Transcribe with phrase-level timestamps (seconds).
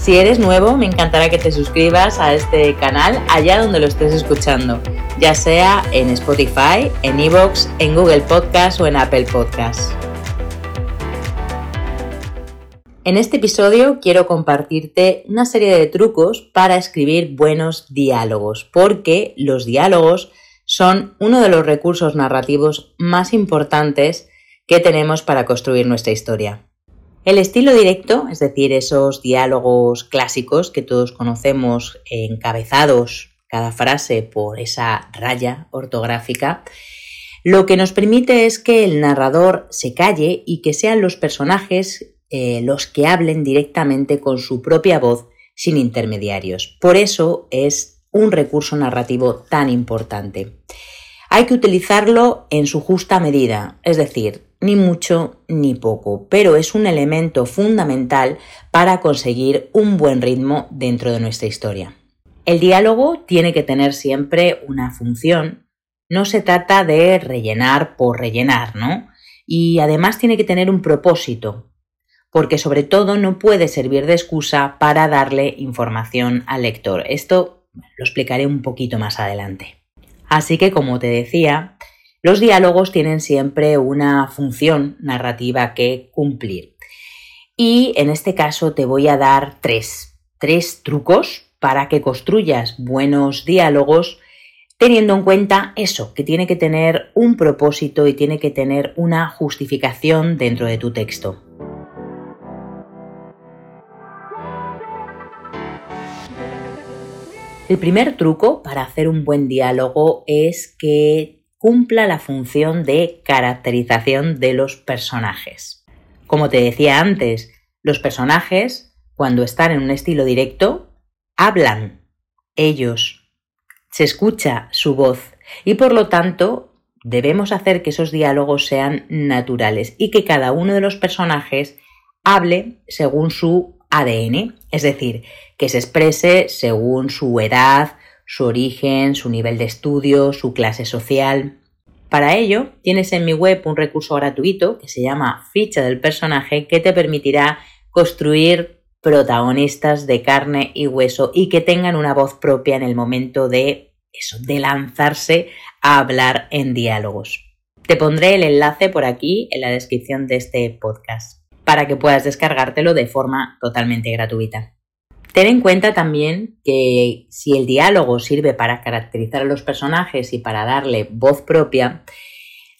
[0.00, 4.14] Si eres nuevo, me encantará que te suscribas a este canal allá donde lo estés
[4.14, 4.80] escuchando,
[5.18, 9.92] ya sea en Spotify, en Evox, en Google Podcast o en Apple Podcast.
[13.04, 19.66] En este episodio quiero compartirte una serie de trucos para escribir buenos diálogos, porque los
[19.66, 20.32] diálogos
[20.64, 24.30] son uno de los recursos narrativos más importantes
[24.66, 26.69] que tenemos para construir nuestra historia.
[27.24, 34.58] El estilo directo, es decir, esos diálogos clásicos que todos conocemos encabezados cada frase por
[34.58, 36.64] esa raya ortográfica,
[37.44, 42.14] lo que nos permite es que el narrador se calle y que sean los personajes
[42.30, 46.76] eh, los que hablen directamente con su propia voz sin intermediarios.
[46.80, 50.52] Por eso es un recurso narrativo tan importante.
[51.28, 56.74] Hay que utilizarlo en su justa medida, es decir, ni mucho ni poco, pero es
[56.74, 58.38] un elemento fundamental
[58.70, 61.94] para conseguir un buen ritmo dentro de nuestra historia.
[62.44, 65.66] El diálogo tiene que tener siempre una función,
[66.08, 69.08] no se trata de rellenar por rellenar, ¿no?
[69.46, 71.70] Y además tiene que tener un propósito,
[72.30, 77.04] porque sobre todo no puede servir de excusa para darle información al lector.
[77.08, 79.84] Esto lo explicaré un poquito más adelante.
[80.28, 81.76] Así que, como te decía,
[82.22, 86.76] los diálogos tienen siempre una función narrativa que cumplir.
[87.56, 93.44] Y en este caso te voy a dar tres, tres trucos para que construyas buenos
[93.44, 94.18] diálogos
[94.78, 99.28] teniendo en cuenta eso, que tiene que tener un propósito y tiene que tener una
[99.28, 101.42] justificación dentro de tu texto.
[107.68, 114.40] El primer truco para hacer un buen diálogo es que cumpla la función de caracterización
[114.40, 115.84] de los personajes.
[116.26, 120.90] Como te decía antes, los personajes, cuando están en un estilo directo,
[121.36, 122.00] hablan.
[122.56, 123.30] Ellos,
[123.90, 125.34] se escucha su voz.
[125.66, 130.72] Y por lo tanto debemos hacer que esos diálogos sean naturales y que cada uno
[130.72, 131.78] de los personajes
[132.24, 135.24] hable según su ADN, es decir,
[135.58, 137.98] que se exprese según su edad,
[138.32, 141.58] su origen, su nivel de estudio, su clase social.
[142.08, 146.68] Para ello, tienes en mi web un recurso gratuito que se llama Ficha del personaje
[146.68, 147.58] que te permitirá
[147.90, 153.48] construir protagonistas de carne y hueso y que tengan una voz propia en el momento
[153.48, 155.48] de eso, de lanzarse
[155.82, 157.44] a hablar en diálogos.
[157.84, 162.22] Te pondré el enlace por aquí en la descripción de este podcast para que puedas
[162.22, 164.76] descargártelo de forma totalmente gratuita.
[165.32, 170.38] Ten en cuenta también que si el diálogo sirve para caracterizar a los personajes y
[170.38, 172.04] para darle voz propia,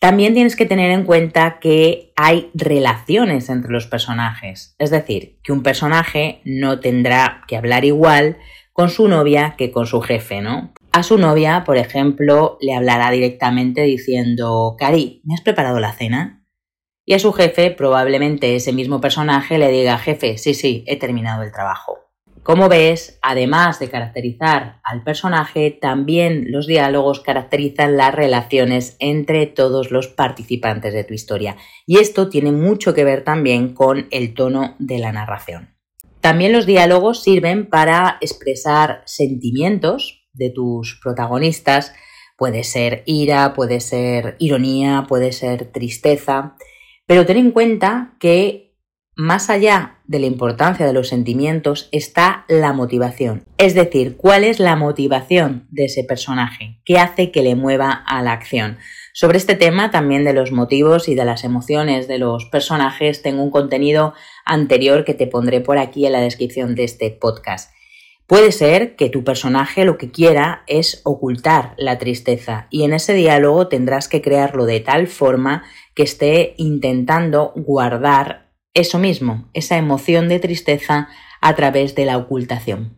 [0.00, 4.76] también tienes que tener en cuenta que hay relaciones entre los personajes.
[4.78, 8.38] Es decir, que un personaje no tendrá que hablar igual
[8.72, 10.72] con su novia que con su jefe, ¿no?
[10.92, 16.46] A su novia, por ejemplo, le hablará directamente diciendo, Cari, ¿me has preparado la cena?
[17.04, 21.42] Y a su jefe, probablemente ese mismo personaje le diga, jefe, sí, sí, he terminado
[21.42, 22.07] el trabajo.
[22.48, 29.90] Como ves, además de caracterizar al personaje, también los diálogos caracterizan las relaciones entre todos
[29.90, 31.58] los participantes de tu historia.
[31.86, 35.76] Y esto tiene mucho que ver también con el tono de la narración.
[36.22, 41.92] También los diálogos sirven para expresar sentimientos de tus protagonistas.
[42.38, 46.56] Puede ser ira, puede ser ironía, puede ser tristeza.
[47.04, 48.67] Pero ten en cuenta que
[49.18, 53.42] más allá de la importancia de los sentimientos está la motivación.
[53.58, 58.22] Es decir, cuál es la motivación de ese personaje, qué hace que le mueva a
[58.22, 58.78] la acción.
[59.12, 63.42] Sobre este tema, también de los motivos y de las emociones de los personajes, tengo
[63.42, 67.72] un contenido anterior que te pondré por aquí en la descripción de este podcast.
[68.28, 73.14] Puede ser que tu personaje lo que quiera es ocultar la tristeza y en ese
[73.14, 78.47] diálogo tendrás que crearlo de tal forma que esté intentando guardar
[78.80, 81.08] eso mismo, esa emoción de tristeza
[81.40, 82.96] a través de la ocultación.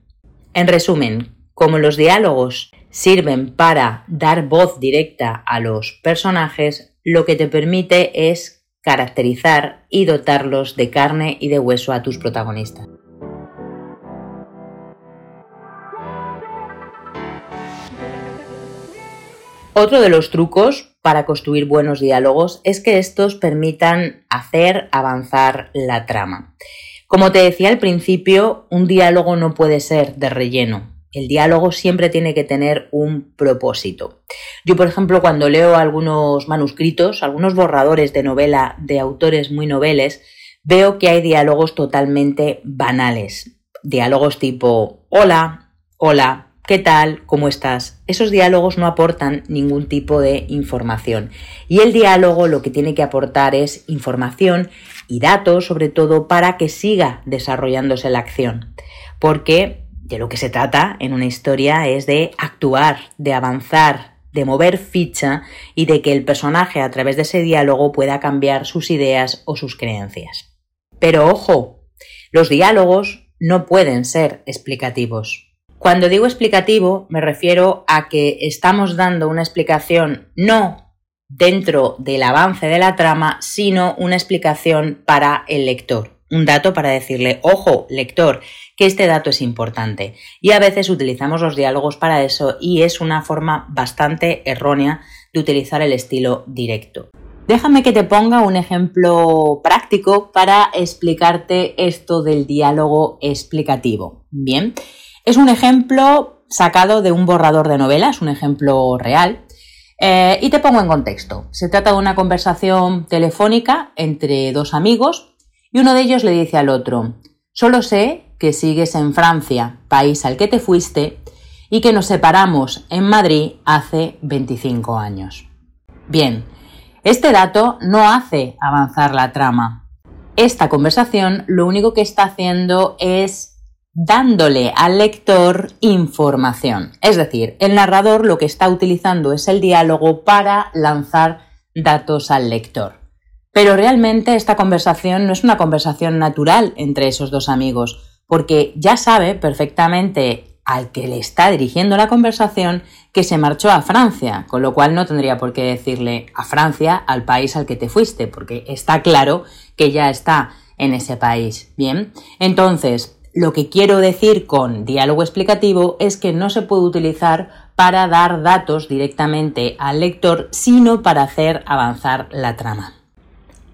[0.52, 7.36] En resumen, como los diálogos sirven para dar voz directa a los personajes, lo que
[7.36, 12.86] te permite es caracterizar y dotarlos de carne y de hueso a tus protagonistas.
[19.72, 26.06] Otro de los trucos para construir buenos diálogos es que estos permitan hacer avanzar la
[26.06, 26.54] trama.
[27.06, 30.94] Como te decía al principio, un diálogo no puede ser de relleno.
[31.12, 34.22] El diálogo siempre tiene que tener un propósito.
[34.64, 40.22] Yo, por ejemplo, cuando leo algunos manuscritos, algunos borradores de novela de autores muy noveles,
[40.62, 43.60] veo que hay diálogos totalmente banales.
[43.82, 47.26] Diálogos tipo hola, hola, ¿Qué tal?
[47.26, 48.00] ¿Cómo estás?
[48.06, 51.30] Esos diálogos no aportan ningún tipo de información.
[51.66, 54.70] Y el diálogo lo que tiene que aportar es información
[55.08, 58.72] y datos, sobre todo, para que siga desarrollándose la acción.
[59.18, 64.44] Porque de lo que se trata en una historia es de actuar, de avanzar, de
[64.44, 65.42] mover ficha
[65.74, 69.56] y de que el personaje a través de ese diálogo pueda cambiar sus ideas o
[69.56, 70.56] sus creencias.
[71.00, 71.80] Pero ojo,
[72.30, 75.49] los diálogos no pueden ser explicativos.
[75.80, 80.94] Cuando digo explicativo, me refiero a que estamos dando una explicación no
[81.26, 86.20] dentro del avance de la trama, sino una explicación para el lector.
[86.30, 88.42] Un dato para decirle, ojo, lector,
[88.76, 90.16] que este dato es importante.
[90.42, 95.00] Y a veces utilizamos los diálogos para eso y es una forma bastante errónea
[95.32, 97.08] de utilizar el estilo directo.
[97.48, 104.26] Déjame que te ponga un ejemplo práctico para explicarte esto del diálogo explicativo.
[104.30, 104.74] Bien,
[105.24, 109.44] es un ejemplo sacado de un borrador de novelas, un ejemplo real.
[110.00, 111.46] Eh, y te pongo en contexto.
[111.50, 115.34] Se trata de una conversación telefónica entre dos amigos
[115.72, 117.14] y uno de ellos le dice al otro,
[117.52, 121.20] solo sé que sigues en Francia, país al que te fuiste,
[121.70, 125.48] y que nos separamos en Madrid hace 25 años.
[126.08, 126.44] Bien,
[127.04, 129.88] este dato no hace avanzar la trama.
[130.36, 133.49] Esta conversación lo único que está haciendo es
[133.92, 136.92] dándole al lector información.
[137.00, 141.40] Es decir, el narrador lo que está utilizando es el diálogo para lanzar
[141.74, 143.00] datos al lector.
[143.52, 148.96] Pero realmente esta conversación no es una conversación natural entre esos dos amigos, porque ya
[148.96, 154.62] sabe perfectamente al que le está dirigiendo la conversación que se marchó a Francia, con
[154.62, 158.28] lo cual no tendría por qué decirle a Francia, al país al que te fuiste,
[158.28, 159.42] porque está claro
[159.76, 161.72] que ya está en ese país.
[161.76, 167.70] Bien, entonces, lo que quiero decir con diálogo explicativo es que no se puede utilizar
[167.76, 172.94] para dar datos directamente al lector, sino para hacer avanzar la trama.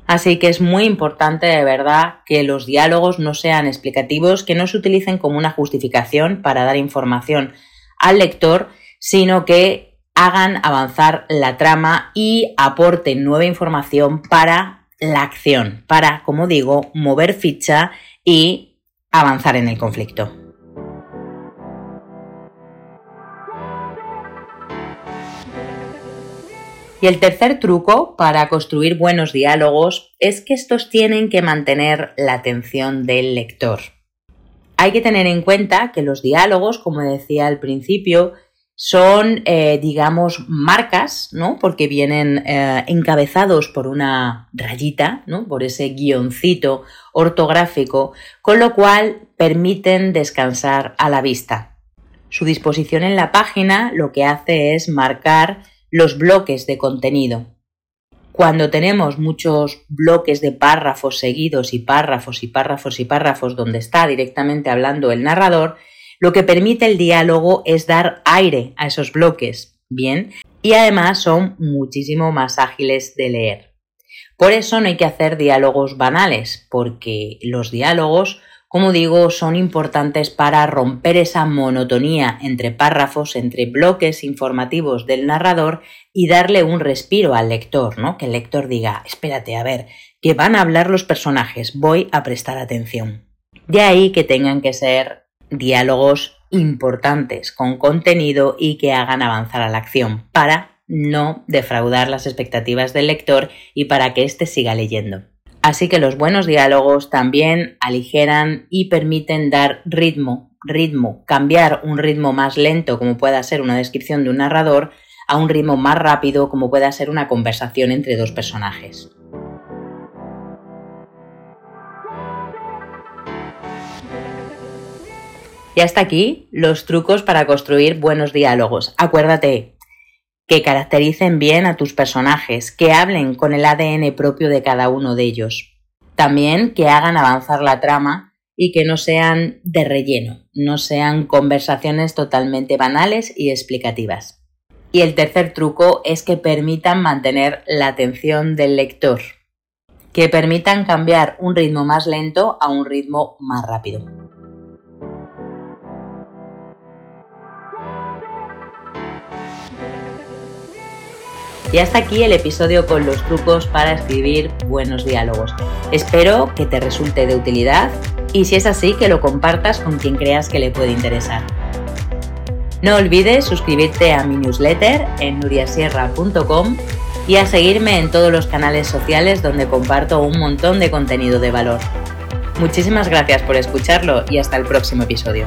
[0.07, 4.67] Así que es muy importante de verdad que los diálogos no sean explicativos, que no
[4.67, 7.55] se utilicen como una justificación para dar información
[7.99, 8.69] al lector,
[9.01, 16.47] sino que hagan avanzar la trama y aporten nueva información para la acción, para, como
[16.47, 17.91] digo, mover ficha
[18.25, 18.76] y
[19.13, 20.31] avanzar en el conflicto.
[27.01, 32.33] Y el tercer truco para construir buenos diálogos es que estos tienen que mantener la
[32.35, 33.81] atención del lector.
[34.79, 38.33] Hay que tener en cuenta que los diálogos, como decía al principio,
[38.79, 41.59] son, eh, digamos, marcas, ¿no?
[41.59, 45.49] Porque vienen eh, encabezados por una rayita, ¿no?
[45.49, 46.85] Por ese guioncito
[47.15, 48.13] ortográfico,
[48.43, 51.79] con lo cual permiten descansar a la vista.
[52.29, 57.47] Su disposición en la página lo que hace es marcar los bloques de contenido.
[58.33, 64.07] Cuando tenemos muchos bloques de párrafos seguidos y párrafos y párrafos y párrafos donde está
[64.07, 65.79] directamente hablando el narrador,
[66.21, 70.33] lo que permite el diálogo es dar aire a esos bloques, ¿bien?
[70.63, 73.77] Y además son muchísimo más ágiles de leer.
[74.37, 80.29] Por eso no hay que hacer diálogos banales, porque los diálogos, como digo, son importantes
[80.29, 85.83] para romper esa monotonía entre párrafos, entre bloques informativos del narrador
[86.13, 88.19] y darle un respiro al lector, ¿no?
[88.19, 89.87] Que el lector diga, espérate, a ver,
[90.21, 93.25] que van a hablar los personajes, voy a prestar atención.
[93.69, 99.69] De ahí que tengan que ser diálogos importantes con contenido y que hagan avanzar a
[99.69, 105.23] la acción para no defraudar las expectativas del lector y para que éste siga leyendo.
[105.63, 112.33] Así que los buenos diálogos también aligeran y permiten dar ritmo, ritmo, cambiar un ritmo
[112.33, 114.93] más lento como pueda ser una descripción de un narrador
[115.27, 119.11] a un ritmo más rápido como pueda ser una conversación entre dos personajes.
[125.77, 128.95] Y hasta aquí los trucos para construir buenos diálogos.
[128.97, 129.77] Acuérdate
[130.49, 135.15] que caractericen bien a tus personajes, que hablen con el ADN propio de cada uno
[135.15, 135.77] de ellos.
[136.15, 142.15] También que hagan avanzar la trama y que no sean de relleno, no sean conversaciones
[142.15, 144.43] totalmente banales y explicativas.
[144.93, 149.21] Y el tercer truco es que permitan mantener la atención del lector,
[150.15, 154.16] que permitan cambiar un ritmo más lento a un ritmo más rápido.
[161.73, 165.55] Y hasta aquí el episodio con los trucos para escribir buenos diálogos.
[165.93, 167.91] Espero que te resulte de utilidad
[168.33, 171.43] y si es así que lo compartas con quien creas que le puede interesar.
[172.83, 176.77] No olvides suscribirte a mi newsletter en nuriasierra.com
[177.27, 181.51] y a seguirme en todos los canales sociales donde comparto un montón de contenido de
[181.51, 181.81] valor.
[182.61, 185.47] Muchísimas gracias por escucharlo y hasta el próximo episodio.